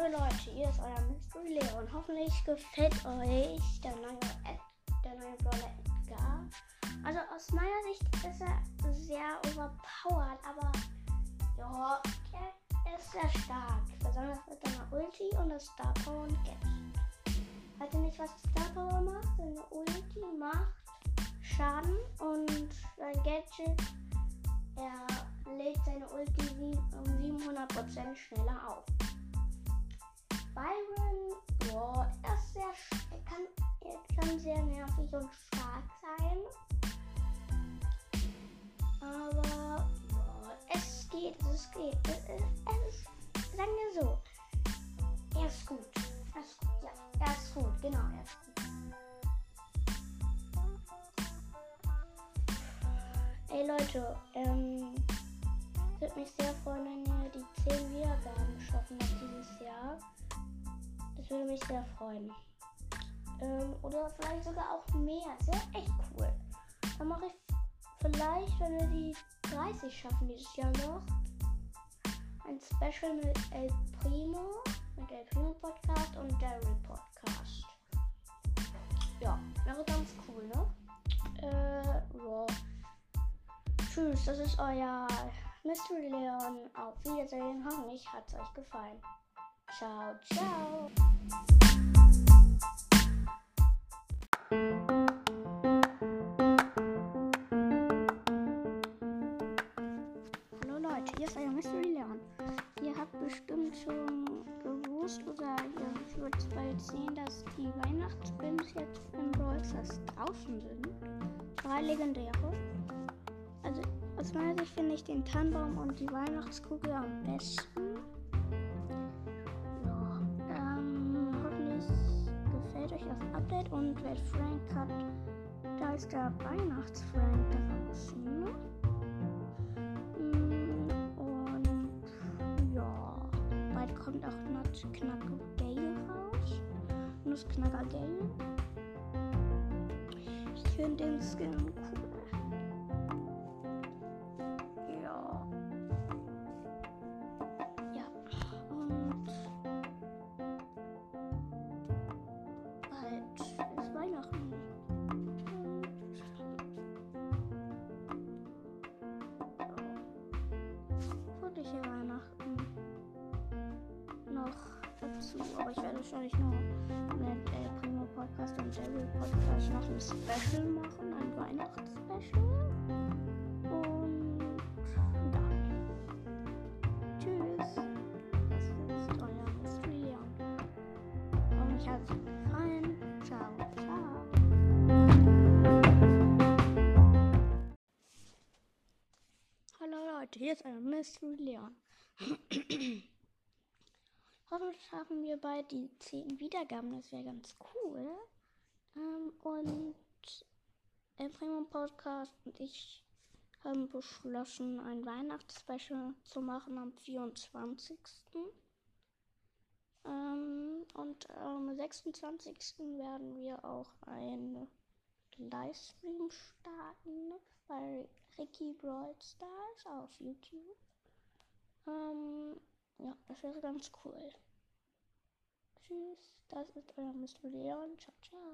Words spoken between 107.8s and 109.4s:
Weihnachtspins jetzt im